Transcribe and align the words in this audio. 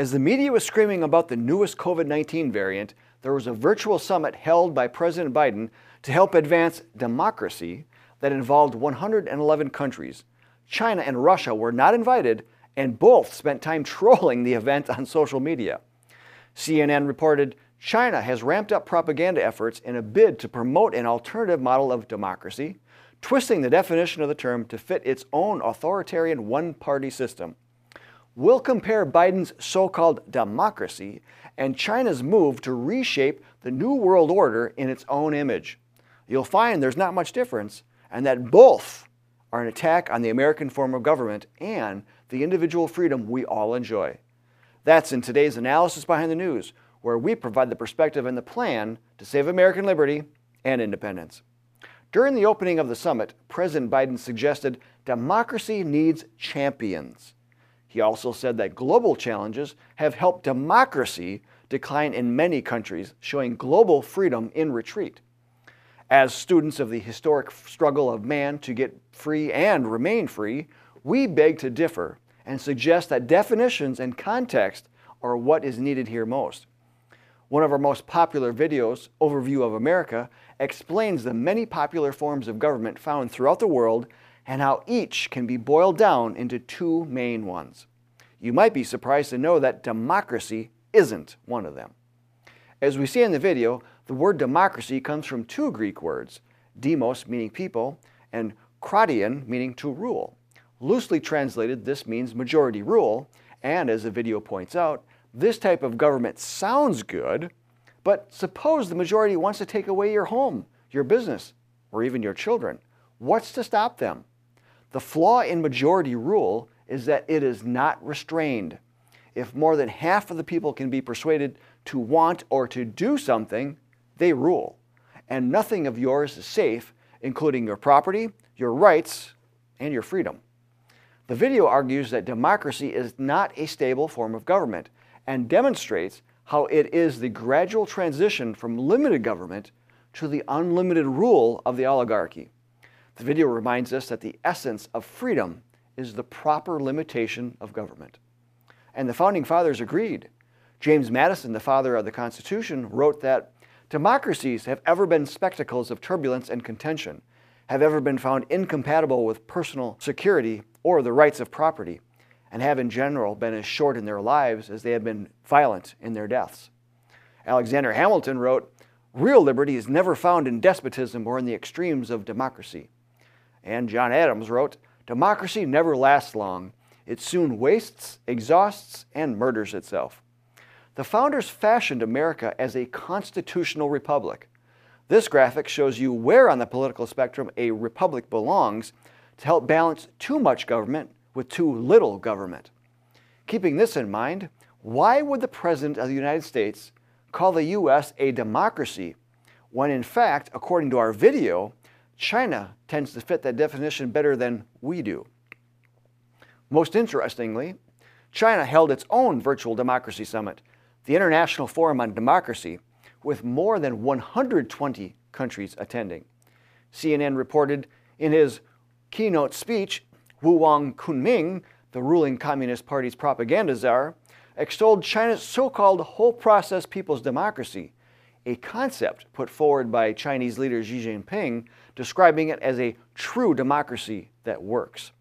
As 0.00 0.12
the 0.12 0.18
media 0.18 0.50
was 0.50 0.64
screaming 0.64 1.02
about 1.02 1.28
the 1.28 1.36
newest 1.36 1.76
COVID 1.76 2.06
19 2.06 2.50
variant, 2.50 2.94
there 3.20 3.34
was 3.34 3.46
a 3.46 3.52
virtual 3.52 3.98
summit 3.98 4.34
held 4.34 4.74
by 4.74 4.86
President 4.86 5.34
Biden 5.34 5.68
to 6.00 6.10
help 6.10 6.34
advance 6.34 6.80
democracy 6.96 7.84
that 8.20 8.32
involved 8.32 8.74
111 8.74 9.68
countries. 9.68 10.24
China 10.66 11.02
and 11.02 11.22
Russia 11.22 11.54
were 11.54 11.70
not 11.70 11.92
invited, 11.92 12.46
and 12.78 12.98
both 12.98 13.34
spent 13.34 13.60
time 13.60 13.84
trolling 13.84 14.42
the 14.42 14.54
event 14.54 14.88
on 14.88 15.04
social 15.04 15.38
media. 15.38 15.80
CNN 16.56 17.06
reported 17.06 17.56
China 17.78 18.22
has 18.22 18.42
ramped 18.42 18.72
up 18.72 18.86
propaganda 18.86 19.44
efforts 19.44 19.80
in 19.80 19.96
a 19.96 20.02
bid 20.02 20.38
to 20.38 20.48
promote 20.48 20.94
an 20.94 21.04
alternative 21.04 21.60
model 21.60 21.92
of 21.92 22.08
democracy, 22.08 22.78
twisting 23.20 23.60
the 23.60 23.68
definition 23.68 24.22
of 24.22 24.30
the 24.30 24.34
term 24.34 24.64
to 24.64 24.78
fit 24.78 25.02
its 25.04 25.26
own 25.30 25.60
authoritarian 25.60 26.46
one 26.46 26.72
party 26.72 27.10
system. 27.10 27.54
We'll 28.36 28.60
compare 28.60 29.04
Biden's 29.04 29.52
so 29.58 29.88
called 29.88 30.30
democracy 30.30 31.20
and 31.58 31.76
China's 31.76 32.22
move 32.22 32.60
to 32.62 32.72
reshape 32.72 33.44
the 33.62 33.70
New 33.70 33.94
World 33.94 34.30
Order 34.30 34.72
in 34.76 34.88
its 34.88 35.04
own 35.08 35.34
image. 35.34 35.78
You'll 36.26 36.44
find 36.44 36.82
there's 36.82 36.96
not 36.96 37.12
much 37.12 37.32
difference, 37.32 37.82
and 38.10 38.24
that 38.24 38.50
both 38.50 39.08
are 39.52 39.60
an 39.62 39.68
attack 39.68 40.08
on 40.12 40.22
the 40.22 40.30
American 40.30 40.70
form 40.70 40.94
of 40.94 41.02
government 41.02 41.46
and 41.60 42.04
the 42.28 42.44
individual 42.44 42.86
freedom 42.86 43.28
we 43.28 43.44
all 43.44 43.74
enjoy. 43.74 44.16
That's 44.84 45.12
in 45.12 45.20
today's 45.20 45.56
Analysis 45.56 46.04
Behind 46.04 46.30
the 46.30 46.36
News, 46.36 46.72
where 47.02 47.18
we 47.18 47.34
provide 47.34 47.68
the 47.68 47.76
perspective 47.76 48.26
and 48.26 48.38
the 48.38 48.42
plan 48.42 48.98
to 49.18 49.24
save 49.24 49.48
American 49.48 49.84
liberty 49.84 50.22
and 50.64 50.80
independence. 50.80 51.42
During 52.12 52.34
the 52.34 52.46
opening 52.46 52.78
of 52.78 52.88
the 52.88 52.96
summit, 52.96 53.34
President 53.48 53.90
Biden 53.90 54.18
suggested 54.18 54.78
democracy 55.04 55.84
needs 55.84 56.24
champions. 56.38 57.34
He 57.90 58.00
also 58.00 58.30
said 58.30 58.56
that 58.58 58.76
global 58.76 59.16
challenges 59.16 59.74
have 59.96 60.14
helped 60.14 60.44
democracy 60.44 61.42
decline 61.68 62.14
in 62.14 62.36
many 62.36 62.62
countries, 62.62 63.14
showing 63.18 63.56
global 63.56 64.00
freedom 64.00 64.52
in 64.54 64.70
retreat. 64.70 65.20
As 66.08 66.32
students 66.32 66.78
of 66.78 66.88
the 66.88 67.00
historic 67.00 67.50
struggle 67.50 68.08
of 68.08 68.24
man 68.24 68.60
to 68.60 68.74
get 68.74 68.96
free 69.10 69.52
and 69.52 69.90
remain 69.90 70.28
free, 70.28 70.68
we 71.02 71.26
beg 71.26 71.58
to 71.58 71.68
differ 71.68 72.18
and 72.46 72.60
suggest 72.60 73.08
that 73.08 73.26
definitions 73.26 73.98
and 73.98 74.16
context 74.16 74.88
are 75.20 75.36
what 75.36 75.64
is 75.64 75.80
needed 75.80 76.06
here 76.06 76.24
most. 76.24 76.66
One 77.48 77.64
of 77.64 77.72
our 77.72 77.78
most 77.78 78.06
popular 78.06 78.54
videos, 78.54 79.08
Overview 79.20 79.64
of 79.64 79.74
America, 79.74 80.30
explains 80.60 81.24
the 81.24 81.34
many 81.34 81.66
popular 81.66 82.12
forms 82.12 82.46
of 82.46 82.60
government 82.60 83.00
found 83.00 83.32
throughout 83.32 83.58
the 83.58 83.66
world 83.66 84.06
and 84.46 84.60
how 84.60 84.82
each 84.86 85.30
can 85.30 85.46
be 85.46 85.56
boiled 85.56 85.98
down 85.98 86.36
into 86.36 86.58
two 86.58 87.04
main 87.06 87.46
ones. 87.46 87.86
You 88.40 88.52
might 88.52 88.74
be 88.74 88.84
surprised 88.84 89.30
to 89.30 89.38
know 89.38 89.58
that 89.58 89.82
democracy 89.82 90.70
isn't 90.92 91.36
one 91.44 91.66
of 91.66 91.74
them. 91.74 91.94
As 92.80 92.96
we 92.96 93.06
see 93.06 93.22
in 93.22 93.32
the 93.32 93.38
video, 93.38 93.82
the 94.06 94.14
word 94.14 94.38
democracy 94.38 95.00
comes 95.00 95.26
from 95.26 95.44
two 95.44 95.70
Greek 95.70 96.02
words, 96.02 96.40
demos 96.78 97.26
meaning 97.26 97.50
people 97.50 97.98
and 98.32 98.54
kratein 98.80 99.46
meaning 99.46 99.74
to 99.74 99.92
rule. 99.92 100.36
Loosely 100.80 101.20
translated, 101.20 101.84
this 101.84 102.06
means 102.06 102.34
majority 102.34 102.82
rule, 102.82 103.28
and 103.62 103.90
as 103.90 104.04
the 104.04 104.10
video 104.10 104.40
points 104.40 104.74
out, 104.74 105.04
this 105.34 105.58
type 105.58 105.82
of 105.82 105.98
government 105.98 106.38
sounds 106.38 107.02
good, 107.02 107.52
but 108.02 108.32
suppose 108.32 108.88
the 108.88 108.94
majority 108.94 109.36
wants 109.36 109.58
to 109.58 109.66
take 109.66 109.86
away 109.86 110.12
your 110.12 110.24
home, 110.24 110.64
your 110.90 111.04
business, 111.04 111.52
or 111.92 112.02
even 112.02 112.22
your 112.22 112.34
children. 112.34 112.78
What's 113.18 113.52
to 113.52 113.62
stop 113.62 113.98
them? 113.98 114.24
The 114.92 115.00
flaw 115.00 115.42
in 115.42 115.62
majority 115.62 116.14
rule 116.14 116.68
is 116.88 117.06
that 117.06 117.24
it 117.28 117.42
is 117.42 117.62
not 117.62 118.04
restrained. 118.04 118.78
If 119.34 119.54
more 119.54 119.76
than 119.76 119.88
half 119.88 120.30
of 120.30 120.36
the 120.36 120.44
people 120.44 120.72
can 120.72 120.90
be 120.90 121.00
persuaded 121.00 121.58
to 121.86 121.98
want 121.98 122.44
or 122.50 122.66
to 122.68 122.84
do 122.84 123.16
something, 123.16 123.76
they 124.18 124.32
rule. 124.32 124.76
And 125.28 125.50
nothing 125.50 125.86
of 125.86 125.98
yours 125.98 126.36
is 126.36 126.44
safe, 126.44 126.92
including 127.22 127.66
your 127.66 127.76
property, 127.76 128.30
your 128.56 128.74
rights, 128.74 129.34
and 129.78 129.92
your 129.92 130.02
freedom. 130.02 130.40
The 131.28 131.36
video 131.36 131.68
argues 131.68 132.10
that 132.10 132.24
democracy 132.24 132.88
is 132.92 133.14
not 133.16 133.52
a 133.56 133.66
stable 133.66 134.08
form 134.08 134.34
of 134.34 134.44
government 134.44 134.90
and 135.28 135.48
demonstrates 135.48 136.22
how 136.44 136.66
it 136.66 136.92
is 136.92 137.20
the 137.20 137.28
gradual 137.28 137.86
transition 137.86 138.52
from 138.52 138.76
limited 138.76 139.22
government 139.22 139.70
to 140.14 140.26
the 140.26 140.42
unlimited 140.48 141.06
rule 141.06 141.62
of 141.64 141.76
the 141.76 141.86
oligarchy. 141.86 142.50
The 143.20 143.26
video 143.26 143.48
reminds 143.48 143.92
us 143.92 144.08
that 144.08 144.22
the 144.22 144.38
essence 144.44 144.88
of 144.94 145.04
freedom 145.04 145.60
is 145.98 146.14
the 146.14 146.24
proper 146.24 146.82
limitation 146.82 147.54
of 147.60 147.74
government. 147.74 148.18
And 148.94 149.06
the 149.06 149.12
Founding 149.12 149.44
Fathers 149.44 149.78
agreed. 149.78 150.30
James 150.80 151.10
Madison, 151.10 151.52
the 151.52 151.60
father 151.60 151.96
of 151.96 152.06
the 152.06 152.12
Constitution, 152.12 152.88
wrote 152.88 153.20
that 153.20 153.52
democracies 153.90 154.64
have 154.64 154.80
ever 154.86 155.04
been 155.04 155.26
spectacles 155.26 155.90
of 155.90 156.00
turbulence 156.00 156.48
and 156.48 156.64
contention, 156.64 157.20
have 157.66 157.82
ever 157.82 158.00
been 158.00 158.16
found 158.16 158.46
incompatible 158.48 159.26
with 159.26 159.46
personal 159.46 159.98
security 160.00 160.62
or 160.82 161.02
the 161.02 161.12
rights 161.12 161.40
of 161.40 161.50
property, 161.50 162.00
and 162.50 162.62
have 162.62 162.78
in 162.78 162.88
general 162.88 163.34
been 163.34 163.52
as 163.52 163.66
short 163.66 163.98
in 163.98 164.06
their 164.06 164.22
lives 164.22 164.70
as 164.70 164.82
they 164.82 164.92
have 164.92 165.04
been 165.04 165.28
violent 165.44 165.94
in 166.00 166.14
their 166.14 166.26
deaths. 166.26 166.70
Alexander 167.46 167.92
Hamilton 167.92 168.38
wrote, 168.38 168.72
Real 169.12 169.42
liberty 169.42 169.76
is 169.76 169.88
never 169.88 170.14
found 170.14 170.48
in 170.48 170.58
despotism 170.58 171.26
or 171.26 171.38
in 171.38 171.44
the 171.44 171.52
extremes 171.52 172.08
of 172.08 172.24
democracy. 172.24 172.88
And 173.64 173.88
John 173.88 174.12
Adams 174.12 174.50
wrote, 174.50 174.76
Democracy 175.06 175.66
never 175.66 175.96
lasts 175.96 176.34
long. 176.34 176.72
It 177.06 177.20
soon 177.20 177.58
wastes, 177.58 178.20
exhausts, 178.26 179.06
and 179.14 179.36
murders 179.36 179.74
itself. 179.74 180.22
The 180.94 181.04
founders 181.04 181.48
fashioned 181.48 182.02
America 182.02 182.54
as 182.60 182.76
a 182.76 182.86
constitutional 182.86 183.90
republic. 183.90 184.48
This 185.08 185.26
graphic 185.26 185.66
shows 185.66 185.98
you 185.98 186.12
where 186.12 186.48
on 186.48 186.58
the 186.58 186.66
political 186.66 187.06
spectrum 187.06 187.50
a 187.56 187.72
republic 187.72 188.30
belongs 188.30 188.92
to 189.38 189.46
help 189.46 189.66
balance 189.66 190.08
too 190.18 190.38
much 190.38 190.66
government 190.66 191.10
with 191.34 191.48
too 191.48 191.72
little 191.72 192.18
government. 192.18 192.70
Keeping 193.46 193.76
this 193.76 193.96
in 193.96 194.10
mind, 194.10 194.48
why 194.82 195.22
would 195.22 195.40
the 195.40 195.48
President 195.48 195.98
of 195.98 196.08
the 196.08 196.14
United 196.14 196.44
States 196.44 196.92
call 197.32 197.50
the 197.50 197.64
U.S. 197.64 198.12
a 198.18 198.30
democracy 198.30 199.16
when, 199.70 199.90
in 199.90 200.02
fact, 200.02 200.50
according 200.54 200.90
to 200.90 200.98
our 200.98 201.12
video, 201.12 201.72
China 202.20 202.76
tends 202.86 203.14
to 203.14 203.20
fit 203.22 203.40
that 203.40 203.56
definition 203.56 204.10
better 204.10 204.36
than 204.36 204.62
we 204.82 205.00
do. 205.00 205.24
Most 206.68 206.94
interestingly, 206.94 207.76
China 208.30 208.66
held 208.66 208.90
its 208.90 209.06
own 209.08 209.40
virtual 209.40 209.74
democracy 209.74 210.26
summit, 210.26 210.60
the 211.06 211.16
International 211.16 211.66
Forum 211.66 211.98
on 211.98 212.12
Democracy, 212.12 212.78
with 213.24 213.42
more 213.42 213.78
than 213.78 214.02
120 214.02 215.16
countries 215.32 215.74
attending. 215.78 216.26
CNN 216.92 217.38
reported 217.38 217.86
in 218.18 218.32
his 218.32 218.60
keynote 219.10 219.54
speech, 219.54 220.04
Wu 220.42 220.58
Huang 220.58 220.92
Kunming, 220.92 221.62
the 221.92 222.02
ruling 222.02 222.36
Communist 222.36 222.84
Party's 222.84 223.14
propaganda 223.14 223.74
czar, 223.74 224.14
extolled 224.58 225.02
China's 225.02 225.42
so 225.42 225.70
called 225.70 226.02
whole 226.02 226.34
process 226.34 226.84
people's 226.84 227.22
democracy 227.22 227.94
a 228.46 228.56
concept 228.56 229.26
put 229.32 229.50
forward 229.50 229.92
by 229.92 230.12
Chinese 230.12 230.58
leader 230.58 230.82
Xi 230.82 231.04
Jinping 231.04 231.66
describing 232.00 232.48
it 232.48 232.58
as 232.60 232.80
a 232.80 232.96
true 233.14 233.52
democracy 233.52 234.30
that 234.44 234.62
works. 234.62 235.12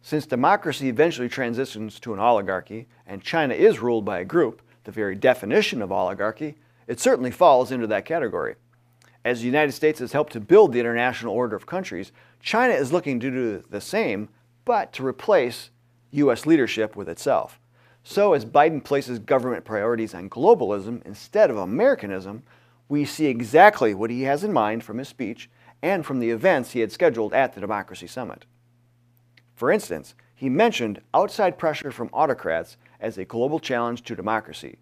Since 0.00 0.24
democracy 0.24 0.88
eventually 0.88 1.28
transitions 1.28 2.00
to 2.00 2.14
an 2.14 2.18
oligarchy, 2.18 2.88
and 3.06 3.20
China 3.20 3.52
is 3.52 3.80
ruled 3.80 4.06
by 4.06 4.20
a 4.20 4.24
group, 4.24 4.62
the 4.84 4.90
very 4.90 5.14
definition 5.14 5.82
of 5.82 5.92
oligarchy, 5.92 6.54
it 6.86 7.00
certainly 7.00 7.30
falls 7.30 7.70
into 7.70 7.86
that 7.88 8.06
category. 8.06 8.54
As 9.26 9.40
the 9.40 9.44
United 9.44 9.72
States 9.72 9.98
has 9.98 10.12
helped 10.12 10.32
to 10.32 10.40
build 10.40 10.72
the 10.72 10.80
international 10.80 11.34
order 11.34 11.54
of 11.54 11.66
countries, 11.66 12.12
China 12.40 12.72
is 12.72 12.94
looking 12.94 13.20
to 13.20 13.30
do 13.30 13.62
the 13.68 13.82
same, 13.82 14.30
but 14.64 14.94
to 14.94 15.06
replace 15.06 15.68
U.S. 16.12 16.46
leadership 16.46 16.96
with 16.96 17.10
itself. 17.10 17.60
So, 18.04 18.32
as 18.32 18.46
Biden 18.46 18.82
places 18.82 19.18
government 19.18 19.66
priorities 19.66 20.14
on 20.14 20.30
globalism 20.30 21.04
instead 21.04 21.50
of 21.50 21.58
Americanism, 21.58 22.42
we 22.88 23.04
see 23.04 23.26
exactly 23.26 23.94
what 23.94 24.10
he 24.10 24.22
has 24.22 24.44
in 24.44 24.52
mind 24.52 24.84
from 24.84 24.98
his 24.98 25.08
speech 25.08 25.50
and 25.82 26.06
from 26.06 26.20
the 26.20 26.30
events 26.30 26.72
he 26.72 26.80
had 26.80 26.92
scheduled 26.92 27.32
at 27.32 27.54
the 27.54 27.60
Democracy 27.60 28.06
Summit. 28.06 28.44
For 29.54 29.70
instance, 29.70 30.14
he 30.34 30.48
mentioned 30.48 31.00
outside 31.14 31.58
pressure 31.58 31.90
from 31.90 32.10
autocrats 32.12 32.76
as 33.00 33.18
a 33.18 33.24
global 33.24 33.58
challenge 33.58 34.02
to 34.02 34.14
democracy. 34.14 34.78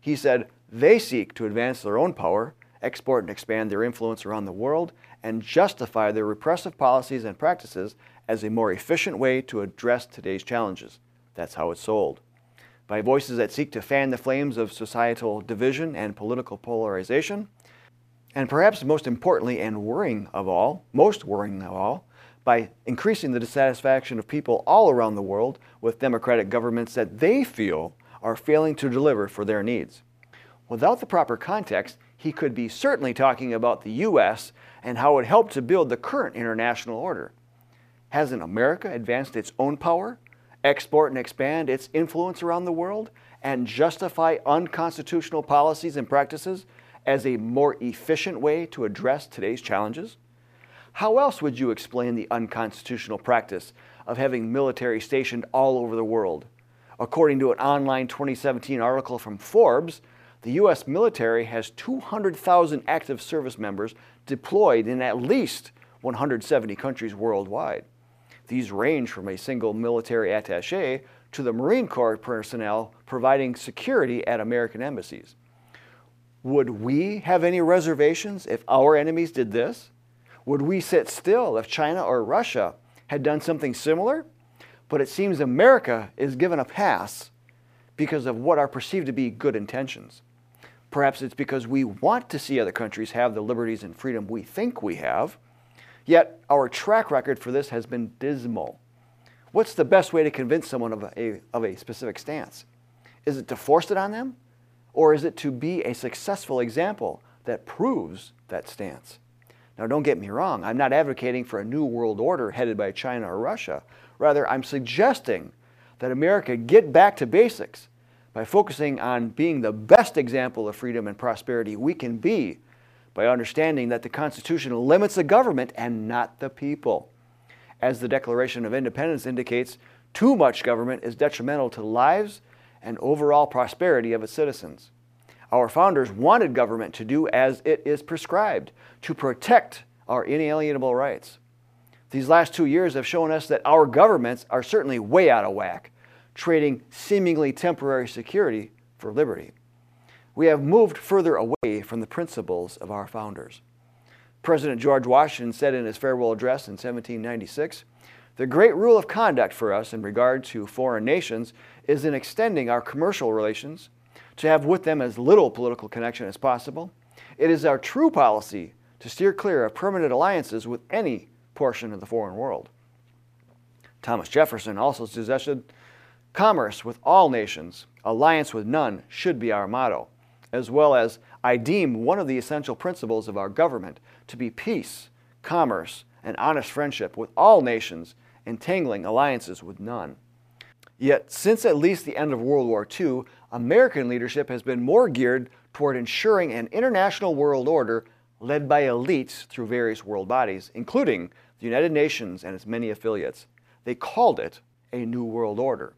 He 0.00 0.14
said 0.14 0.48
they 0.68 0.98
seek 0.98 1.34
to 1.34 1.46
advance 1.46 1.82
their 1.82 1.98
own 1.98 2.12
power, 2.12 2.54
export 2.82 3.24
and 3.24 3.30
expand 3.30 3.70
their 3.70 3.82
influence 3.82 4.24
around 4.24 4.44
the 4.44 4.52
world, 4.52 4.92
and 5.22 5.42
justify 5.42 6.12
their 6.12 6.26
repressive 6.26 6.78
policies 6.78 7.24
and 7.24 7.38
practices 7.38 7.96
as 8.28 8.44
a 8.44 8.50
more 8.50 8.70
efficient 8.70 9.18
way 9.18 9.40
to 9.42 9.62
address 9.62 10.06
today's 10.06 10.44
challenges. 10.44 11.00
That's 11.34 11.54
how 11.54 11.70
it's 11.70 11.80
sold 11.80 12.20
by 12.88 13.02
voices 13.02 13.36
that 13.36 13.52
seek 13.52 13.70
to 13.70 13.82
fan 13.82 14.10
the 14.10 14.18
flames 14.18 14.56
of 14.56 14.72
societal 14.72 15.40
division 15.40 15.94
and 15.94 16.16
political 16.16 16.56
polarization. 16.56 17.46
And 18.34 18.48
perhaps 18.48 18.82
most 18.82 19.06
importantly 19.06 19.60
and 19.60 19.82
worrying 19.82 20.28
of 20.32 20.48
all, 20.48 20.84
most 20.92 21.24
worrying 21.24 21.62
of 21.62 21.72
all, 21.72 22.08
by 22.44 22.70
increasing 22.86 23.32
the 23.32 23.40
dissatisfaction 23.40 24.18
of 24.18 24.26
people 24.26 24.64
all 24.66 24.90
around 24.90 25.14
the 25.14 25.22
world 25.22 25.58
with 25.82 25.98
democratic 25.98 26.48
governments 26.48 26.94
that 26.94 27.20
they 27.20 27.44
feel 27.44 27.94
are 28.22 28.34
failing 28.34 28.74
to 28.74 28.88
deliver 28.88 29.28
for 29.28 29.44
their 29.44 29.62
needs. 29.62 30.02
Without 30.68 31.00
the 31.00 31.06
proper 31.06 31.36
context, 31.36 31.98
he 32.16 32.32
could 32.32 32.54
be 32.54 32.68
certainly 32.68 33.12
talking 33.12 33.52
about 33.52 33.82
the 33.82 33.92
U.S. 33.92 34.52
and 34.82 34.98
how 34.98 35.18
it 35.18 35.26
helped 35.26 35.52
to 35.52 35.62
build 35.62 35.88
the 35.88 35.96
current 35.96 36.36
international 36.36 36.96
order. 36.96 37.32
Hasn't 38.10 38.42
America 38.42 38.90
advanced 38.90 39.36
its 39.36 39.52
own 39.58 39.76
power, 39.76 40.18
export 40.64 41.10
and 41.10 41.18
expand 41.18 41.70
its 41.70 41.88
influence 41.92 42.42
around 42.42 42.64
the 42.64 42.72
world, 42.72 43.10
and 43.42 43.66
justify 43.66 44.36
unconstitutional 44.44 45.42
policies 45.42 45.96
and 45.96 46.08
practices 46.08 46.66
as 47.06 47.24
a 47.24 47.36
more 47.36 47.76
efficient 47.80 48.40
way 48.40 48.66
to 48.66 48.84
address 48.84 49.26
today's 49.26 49.62
challenges? 49.62 50.16
How 50.94 51.18
else 51.18 51.40
would 51.40 51.58
you 51.58 51.70
explain 51.70 52.14
the 52.14 52.26
unconstitutional 52.30 53.18
practice 53.18 53.72
of 54.06 54.16
having 54.16 54.52
military 54.52 55.00
stationed 55.00 55.46
all 55.52 55.78
over 55.78 55.94
the 55.94 56.04
world? 56.04 56.46
According 56.98 57.38
to 57.38 57.52
an 57.52 57.58
online 57.60 58.08
2017 58.08 58.80
article 58.80 59.18
from 59.18 59.38
Forbes, 59.38 60.00
the 60.42 60.52
U.S. 60.52 60.86
military 60.86 61.44
has 61.44 61.70
200,000 61.70 62.82
active 62.88 63.22
service 63.22 63.58
members 63.58 63.94
deployed 64.26 64.86
in 64.86 65.00
at 65.00 65.22
least 65.22 65.70
170 66.00 66.74
countries 66.76 67.14
worldwide. 67.14 67.84
These 68.48 68.72
range 68.72 69.10
from 69.10 69.28
a 69.28 69.38
single 69.38 69.74
military 69.74 70.32
attache 70.32 71.02
to 71.32 71.42
the 71.42 71.52
Marine 71.52 71.86
Corps 71.86 72.16
personnel 72.16 72.94
providing 73.06 73.54
security 73.54 74.26
at 74.26 74.40
American 74.40 74.82
embassies. 74.82 75.36
Would 76.42 76.70
we 76.70 77.18
have 77.18 77.44
any 77.44 77.60
reservations 77.60 78.46
if 78.46 78.64
our 78.66 78.96
enemies 78.96 79.32
did 79.32 79.52
this? 79.52 79.90
Would 80.46 80.62
we 80.62 80.80
sit 80.80 81.08
still 81.08 81.58
if 81.58 81.68
China 81.68 82.02
or 82.02 82.24
Russia 82.24 82.74
had 83.08 83.22
done 83.22 83.40
something 83.40 83.74
similar? 83.74 84.24
But 84.88 85.02
it 85.02 85.08
seems 85.10 85.40
America 85.40 86.10
is 86.16 86.36
given 86.36 86.58
a 86.58 86.64
pass 86.64 87.30
because 87.96 88.24
of 88.24 88.36
what 88.36 88.58
are 88.58 88.68
perceived 88.68 89.06
to 89.06 89.12
be 89.12 89.28
good 89.28 89.56
intentions. 89.56 90.22
Perhaps 90.90 91.20
it's 91.20 91.34
because 91.34 91.66
we 91.66 91.84
want 91.84 92.30
to 92.30 92.38
see 92.38 92.58
other 92.58 92.72
countries 92.72 93.10
have 93.10 93.34
the 93.34 93.42
liberties 93.42 93.82
and 93.82 93.94
freedom 93.94 94.26
we 94.26 94.42
think 94.42 94.82
we 94.82 94.94
have, 94.94 95.36
yet 96.08 96.40
our 96.48 96.68
track 96.68 97.10
record 97.10 97.38
for 97.38 97.52
this 97.52 97.68
has 97.68 97.86
been 97.86 98.12
dismal. 98.18 98.80
What's 99.52 99.74
the 99.74 99.84
best 99.84 100.12
way 100.12 100.22
to 100.22 100.30
convince 100.30 100.66
someone 100.66 100.92
of 100.92 101.04
a, 101.04 101.40
of 101.52 101.64
a 101.64 101.76
specific 101.76 102.18
stance? 102.18 102.64
Is 103.26 103.36
it 103.36 103.48
to 103.48 103.56
force 103.56 103.90
it 103.90 103.96
on 103.96 104.10
them? 104.10 104.36
Or 104.94 105.14
is 105.14 105.24
it 105.24 105.36
to 105.38 105.50
be 105.50 105.82
a 105.82 105.94
successful 105.94 106.60
example 106.60 107.22
that 107.44 107.66
proves 107.66 108.32
that 108.48 108.68
stance? 108.68 109.18
Now, 109.76 109.86
don't 109.86 110.02
get 110.02 110.18
me 110.18 110.28
wrong, 110.28 110.64
I'm 110.64 110.76
not 110.76 110.92
advocating 110.92 111.44
for 111.44 111.60
a 111.60 111.64
new 111.64 111.84
world 111.84 112.20
order 112.20 112.50
headed 112.50 112.76
by 112.76 112.90
China 112.90 113.32
or 113.32 113.38
Russia. 113.38 113.82
Rather, 114.18 114.48
I'm 114.48 114.64
suggesting 114.64 115.52
that 116.00 116.10
America 116.10 116.56
get 116.56 116.92
back 116.92 117.16
to 117.18 117.26
basics 117.26 117.88
by 118.32 118.44
focusing 118.44 118.98
on 118.98 119.28
being 119.28 119.60
the 119.60 119.72
best 119.72 120.16
example 120.16 120.68
of 120.68 120.74
freedom 120.74 121.06
and 121.06 121.16
prosperity 121.16 121.76
we 121.76 121.94
can 121.94 122.18
be 122.18 122.58
by 123.18 123.26
understanding 123.26 123.88
that 123.88 124.02
the 124.02 124.08
Constitution 124.08 124.72
limits 124.86 125.16
the 125.16 125.24
government 125.24 125.72
and 125.74 126.06
not 126.06 126.38
the 126.38 126.48
people. 126.48 127.10
As 127.82 127.98
the 127.98 128.06
Declaration 128.06 128.64
of 128.64 128.72
Independence 128.72 129.26
indicates, 129.26 129.76
too 130.14 130.36
much 130.36 130.62
government 130.62 131.02
is 131.02 131.16
detrimental 131.16 131.68
to 131.70 131.80
the 131.80 131.86
lives 131.86 132.42
and 132.80 132.96
overall 133.00 133.48
prosperity 133.48 134.12
of 134.12 134.22
its 134.22 134.32
citizens. 134.32 134.92
Our 135.50 135.68
founders 135.68 136.12
wanted 136.12 136.54
government 136.54 136.94
to 136.94 137.04
do 137.04 137.26
as 137.30 137.60
it 137.64 137.82
is 137.84 138.04
prescribed, 138.04 138.70
to 139.02 139.14
protect 139.14 139.82
our 140.06 140.22
inalienable 140.24 140.94
rights. 140.94 141.40
These 142.10 142.28
last 142.28 142.54
two 142.54 142.66
years 142.66 142.94
have 142.94 143.04
shown 143.04 143.32
us 143.32 143.48
that 143.48 143.62
our 143.64 143.84
governments 143.84 144.46
are 144.48 144.62
certainly 144.62 145.00
way 145.00 145.28
out 145.28 145.44
of 145.44 145.54
whack, 145.54 145.90
trading 146.34 146.82
seemingly 146.90 147.52
temporary 147.52 148.06
security 148.06 148.70
for 148.96 149.12
liberty. 149.12 149.50
We 150.38 150.46
have 150.46 150.62
moved 150.62 150.96
further 150.96 151.34
away 151.34 151.82
from 151.82 152.00
the 152.00 152.06
principles 152.06 152.76
of 152.76 152.92
our 152.92 153.08
founders. 153.08 153.60
President 154.40 154.80
George 154.80 155.04
Washington 155.04 155.52
said 155.52 155.74
in 155.74 155.84
his 155.84 155.96
farewell 155.96 156.30
address 156.30 156.68
in 156.68 156.74
1796 156.74 157.82
The 158.36 158.46
great 158.46 158.76
rule 158.76 158.96
of 158.96 159.08
conduct 159.08 159.52
for 159.52 159.72
us 159.72 159.92
in 159.92 160.00
regard 160.00 160.44
to 160.44 160.68
foreign 160.68 161.04
nations 161.04 161.54
is 161.88 162.04
in 162.04 162.14
extending 162.14 162.70
our 162.70 162.80
commercial 162.80 163.32
relations 163.32 163.88
to 164.36 164.46
have 164.46 164.64
with 164.64 164.84
them 164.84 165.02
as 165.02 165.18
little 165.18 165.50
political 165.50 165.88
connection 165.88 166.28
as 166.28 166.36
possible. 166.36 166.92
It 167.36 167.50
is 167.50 167.64
our 167.64 167.76
true 167.76 168.08
policy 168.08 168.74
to 169.00 169.08
steer 169.08 169.32
clear 169.32 169.64
of 169.64 169.74
permanent 169.74 170.12
alliances 170.12 170.68
with 170.68 170.82
any 170.88 171.30
portion 171.56 171.92
of 171.92 171.98
the 171.98 172.06
foreign 172.06 172.36
world. 172.36 172.68
Thomas 174.02 174.28
Jefferson 174.28 174.78
also 174.78 175.04
suggested 175.04 175.64
commerce 176.32 176.84
with 176.84 177.00
all 177.02 177.28
nations, 177.28 177.86
alliance 178.04 178.54
with 178.54 178.68
none 178.68 179.02
should 179.08 179.40
be 179.40 179.50
our 179.50 179.66
motto, 179.66 180.06
as 180.52 180.70
well 180.70 180.94
as 180.94 181.18
I 181.44 181.56
deem 181.56 182.04
one 182.04 182.18
of 182.18 182.26
the 182.26 182.38
essential 182.38 182.76
principles 182.76 183.28
of 183.28 183.36
our 183.36 183.48
government 183.48 184.00
to 184.28 184.36
be 184.36 184.50
peace, 184.50 185.10
commerce, 185.42 186.04
and 186.22 186.36
honest 186.36 186.70
friendship 186.70 187.16
with 187.16 187.30
all 187.36 187.60
nations, 187.60 188.14
entangling 188.46 189.04
alliances 189.04 189.62
with 189.62 189.78
none. 189.78 190.16
Yet, 190.98 191.30
since 191.30 191.64
at 191.64 191.76
least 191.76 192.04
the 192.04 192.16
end 192.16 192.32
of 192.32 192.40
World 192.40 192.66
War 192.66 192.86
II, 192.98 193.22
American 193.52 194.08
leadership 194.08 194.48
has 194.48 194.62
been 194.62 194.82
more 194.82 195.08
geared 195.08 195.48
toward 195.72 195.96
ensuring 195.96 196.52
an 196.52 196.68
international 196.72 197.34
world 197.34 197.68
order 197.68 198.04
led 198.40 198.68
by 198.68 198.82
elites 198.82 199.46
through 199.46 199.66
various 199.66 200.04
world 200.04 200.28
bodies, 200.28 200.70
including 200.74 201.30
the 201.60 201.66
United 201.66 201.92
Nations 201.92 202.44
and 202.44 202.54
its 202.54 202.66
many 202.66 202.90
affiliates. 202.90 203.46
They 203.84 203.94
called 203.94 204.40
it 204.40 204.60
a 204.92 205.04
New 205.04 205.24
World 205.24 205.58
Order. 205.58 205.94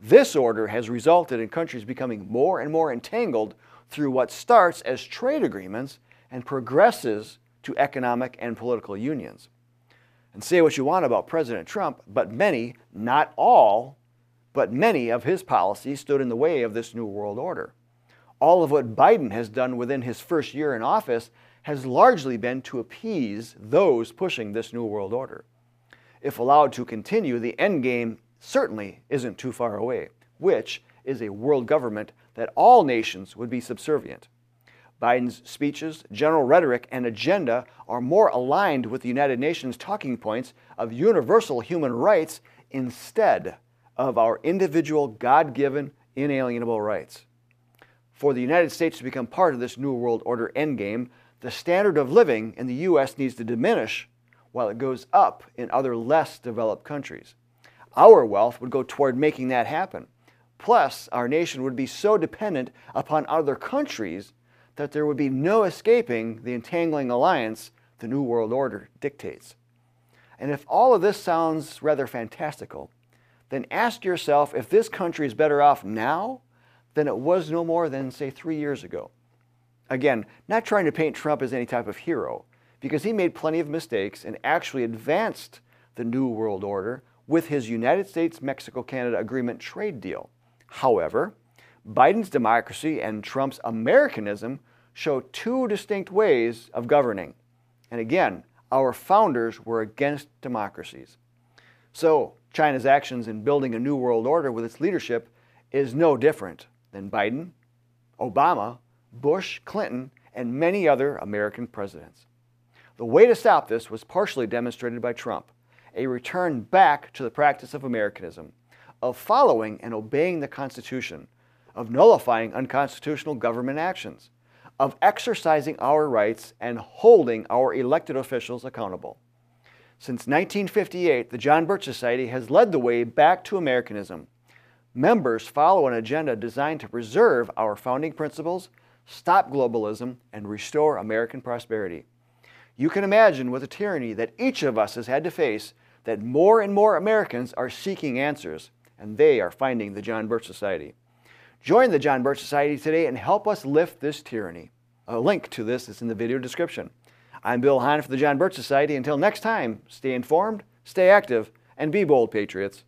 This 0.00 0.36
order 0.36 0.68
has 0.68 0.88
resulted 0.88 1.40
in 1.40 1.48
countries 1.48 1.84
becoming 1.84 2.26
more 2.30 2.60
and 2.60 2.70
more 2.70 2.92
entangled 2.92 3.54
through 3.88 4.10
what 4.10 4.30
starts 4.30 4.80
as 4.82 5.02
trade 5.02 5.42
agreements 5.42 5.98
and 6.30 6.44
progresses 6.44 7.38
to 7.62 7.76
economic 7.76 8.36
and 8.38 8.56
political 8.56 8.96
unions. 8.96 9.48
And 10.34 10.44
say 10.44 10.60
what 10.60 10.76
you 10.76 10.84
want 10.84 11.04
about 11.04 11.26
President 11.26 11.66
Trump, 11.66 12.02
but 12.06 12.30
many, 12.30 12.76
not 12.92 13.32
all, 13.36 13.96
but 14.52 14.72
many 14.72 15.08
of 15.08 15.24
his 15.24 15.42
policies 15.42 16.00
stood 16.00 16.20
in 16.20 16.28
the 16.28 16.36
way 16.36 16.62
of 16.62 16.74
this 16.74 16.94
New 16.94 17.06
World 17.06 17.38
Order. 17.38 17.72
All 18.40 18.62
of 18.62 18.70
what 18.70 18.94
Biden 18.94 19.32
has 19.32 19.48
done 19.48 19.76
within 19.76 20.02
his 20.02 20.20
first 20.20 20.54
year 20.54 20.76
in 20.76 20.82
office 20.82 21.30
has 21.62 21.84
largely 21.84 22.36
been 22.36 22.62
to 22.62 22.78
appease 22.78 23.56
those 23.58 24.12
pushing 24.12 24.52
this 24.52 24.72
New 24.72 24.84
World 24.84 25.12
Order. 25.12 25.44
If 26.22 26.38
allowed 26.38 26.72
to 26.74 26.84
continue, 26.84 27.38
the 27.38 27.58
end 27.58 27.82
game 27.82 28.18
certainly 28.40 29.00
isn't 29.08 29.38
too 29.38 29.52
far 29.52 29.76
away, 29.76 30.08
which 30.38 30.82
is 31.04 31.20
a 31.22 31.28
world 31.28 31.66
government 31.66 32.12
that 32.38 32.52
all 32.54 32.84
nations 32.84 33.36
would 33.36 33.50
be 33.50 33.60
subservient. 33.60 34.28
Biden's 35.02 35.42
speeches, 35.44 36.04
general 36.12 36.44
rhetoric, 36.44 36.86
and 36.92 37.04
agenda 37.04 37.64
are 37.88 38.00
more 38.00 38.28
aligned 38.28 38.86
with 38.86 39.02
the 39.02 39.08
United 39.08 39.40
Nations 39.40 39.76
talking 39.76 40.16
points 40.16 40.54
of 40.78 40.92
universal 40.92 41.58
human 41.58 41.92
rights 41.92 42.40
instead 42.70 43.56
of 43.96 44.16
our 44.16 44.38
individual 44.44 45.08
God 45.08 45.52
given 45.52 45.90
inalienable 46.14 46.80
rights. 46.80 47.26
For 48.12 48.32
the 48.32 48.40
United 48.40 48.70
States 48.70 48.98
to 48.98 49.04
become 49.04 49.26
part 49.26 49.52
of 49.52 49.58
this 49.58 49.76
New 49.76 49.92
World 49.92 50.22
Order 50.24 50.52
endgame, 50.54 51.08
the 51.40 51.50
standard 51.50 51.98
of 51.98 52.12
living 52.12 52.54
in 52.56 52.68
the 52.68 52.74
U.S. 52.74 53.18
needs 53.18 53.34
to 53.34 53.44
diminish 53.44 54.08
while 54.52 54.68
it 54.68 54.78
goes 54.78 55.08
up 55.12 55.42
in 55.56 55.72
other 55.72 55.96
less 55.96 56.38
developed 56.38 56.84
countries. 56.84 57.34
Our 57.96 58.24
wealth 58.24 58.60
would 58.60 58.70
go 58.70 58.84
toward 58.84 59.18
making 59.18 59.48
that 59.48 59.66
happen. 59.66 60.06
Plus, 60.58 61.08
our 61.12 61.28
nation 61.28 61.62
would 61.62 61.76
be 61.76 61.86
so 61.86 62.18
dependent 62.18 62.70
upon 62.94 63.24
other 63.26 63.54
countries 63.54 64.32
that 64.76 64.92
there 64.92 65.06
would 65.06 65.16
be 65.16 65.28
no 65.28 65.62
escaping 65.62 66.42
the 66.42 66.52
entangling 66.52 67.10
alliance 67.10 67.70
the 68.00 68.08
New 68.08 68.22
World 68.22 68.52
Order 68.52 68.90
dictates. 69.00 69.56
And 70.38 70.50
if 70.50 70.64
all 70.68 70.94
of 70.94 71.02
this 71.02 71.16
sounds 71.16 71.82
rather 71.82 72.06
fantastical, 72.06 72.90
then 73.48 73.66
ask 73.70 74.04
yourself 74.04 74.54
if 74.54 74.68
this 74.68 74.88
country 74.88 75.26
is 75.26 75.34
better 75.34 75.62
off 75.62 75.84
now 75.84 76.42
than 76.94 77.08
it 77.08 77.16
was 77.16 77.50
no 77.50 77.64
more 77.64 77.88
than, 77.88 78.10
say, 78.10 78.30
three 78.30 78.56
years 78.56 78.84
ago. 78.84 79.10
Again, 79.90 80.26
not 80.48 80.64
trying 80.64 80.84
to 80.84 80.92
paint 80.92 81.16
Trump 81.16 81.42
as 81.42 81.52
any 81.52 81.66
type 81.66 81.88
of 81.88 81.98
hero, 81.98 82.44
because 82.80 83.02
he 83.02 83.12
made 83.12 83.34
plenty 83.34 83.58
of 83.58 83.68
mistakes 83.68 84.24
and 84.24 84.38
actually 84.44 84.84
advanced 84.84 85.60
the 85.94 86.04
New 86.04 86.28
World 86.28 86.62
Order 86.62 87.02
with 87.26 87.48
his 87.48 87.68
United 87.68 88.06
States 88.06 88.40
Mexico 88.40 88.82
Canada 88.82 89.18
Agreement 89.18 89.60
trade 89.60 90.00
deal. 90.00 90.30
However, 90.68 91.34
Biden's 91.86 92.30
democracy 92.30 93.00
and 93.00 93.24
Trump's 93.24 93.60
Americanism 93.64 94.60
show 94.92 95.20
two 95.32 95.68
distinct 95.68 96.10
ways 96.10 96.70
of 96.72 96.86
governing. 96.86 97.34
And 97.90 98.00
again, 98.00 98.44
our 98.70 98.92
founders 98.92 99.64
were 99.64 99.80
against 99.80 100.28
democracies. 100.40 101.16
So, 101.92 102.34
China's 102.52 102.86
actions 102.86 103.28
in 103.28 103.44
building 103.44 103.74
a 103.74 103.78
new 103.78 103.96
world 103.96 104.26
order 104.26 104.52
with 104.52 104.64
its 104.64 104.80
leadership 104.80 105.28
is 105.72 105.94
no 105.94 106.16
different 106.16 106.66
than 106.92 107.10
Biden, 107.10 107.50
Obama, 108.18 108.78
Bush, 109.12 109.60
Clinton, 109.64 110.10
and 110.34 110.54
many 110.54 110.88
other 110.88 111.16
American 111.16 111.66
presidents. 111.66 112.26
The 112.96 113.04
way 113.04 113.26
to 113.26 113.34
stop 113.34 113.68
this 113.68 113.90
was 113.90 114.04
partially 114.04 114.46
demonstrated 114.46 115.00
by 115.00 115.12
Trump 115.12 115.50
a 115.94 116.06
return 116.06 116.60
back 116.60 117.12
to 117.12 117.22
the 117.22 117.30
practice 117.30 117.74
of 117.74 117.82
Americanism, 117.82 118.52
of 119.02 119.16
following 119.16 119.80
and 119.82 119.94
obeying 119.94 120.40
the 120.40 120.48
Constitution, 120.48 121.28
of 121.74 121.90
nullifying 121.90 122.52
unconstitutional 122.52 123.34
government 123.34 123.78
actions, 123.78 124.30
of 124.78 124.96
exercising 125.02 125.78
our 125.78 126.08
rights 126.08 126.54
and 126.60 126.78
holding 126.78 127.46
our 127.50 127.74
elected 127.74 128.16
officials 128.16 128.64
accountable. 128.64 129.18
Since 129.98 130.28
1958, 130.28 131.30
the 131.30 131.38
John 131.38 131.66
Birch 131.66 131.84
Society 131.84 132.28
has 132.28 132.50
led 132.50 132.70
the 132.70 132.78
way 132.78 133.02
back 133.02 133.42
to 133.44 133.56
Americanism. 133.56 134.28
Members 134.94 135.48
follow 135.48 135.88
an 135.88 135.94
agenda 135.94 136.36
designed 136.36 136.80
to 136.80 136.88
preserve 136.88 137.50
our 137.56 137.74
founding 137.74 138.12
principles, 138.12 138.68
stop 139.06 139.50
globalism, 139.50 140.16
and 140.32 140.48
restore 140.48 140.96
American 140.96 141.40
prosperity. 141.40 142.04
You 142.76 142.88
can 142.88 143.02
imagine 143.02 143.50
with 143.50 143.62
the 143.62 143.68
tyranny 143.68 144.12
that 144.12 144.34
each 144.38 144.62
of 144.62 144.78
us 144.78 144.94
has 144.94 145.08
had 145.08 145.24
to 145.24 145.32
face 145.32 145.74
that 146.04 146.22
more 146.22 146.60
and 146.60 146.72
more 146.72 146.96
Americans 146.96 147.52
are 147.54 147.68
seeking 147.68 148.20
answers, 148.20 148.70
and 148.98 149.16
they 149.16 149.40
are 149.40 149.50
finding 149.50 149.94
the 149.94 150.02
John 150.02 150.26
Birch 150.26 150.46
Society. 150.46 150.94
Join 151.62 151.90
the 151.90 151.98
John 151.98 152.22
Birch 152.22 152.38
Society 152.38 152.78
today 152.78 153.06
and 153.06 153.18
help 153.18 153.46
us 153.46 153.64
lift 153.64 154.00
this 154.00 154.22
tyranny. 154.22 154.70
A 155.06 155.18
link 155.18 155.48
to 155.50 155.64
this 155.64 155.88
is 155.88 156.02
in 156.02 156.08
the 156.08 156.14
video 156.14 156.38
description. 156.38 156.90
I'm 157.42 157.60
Bill 157.60 157.80
Hahn 157.80 158.02
for 158.02 158.08
the 158.08 158.16
John 158.16 158.38
Birch 158.38 158.54
Society. 158.54 158.96
Until 158.96 159.16
next 159.16 159.40
time, 159.40 159.82
stay 159.88 160.14
informed, 160.14 160.62
stay 160.84 161.08
active, 161.08 161.50
and 161.76 161.92
be 161.92 162.04
bold, 162.04 162.30
Patriots. 162.30 162.84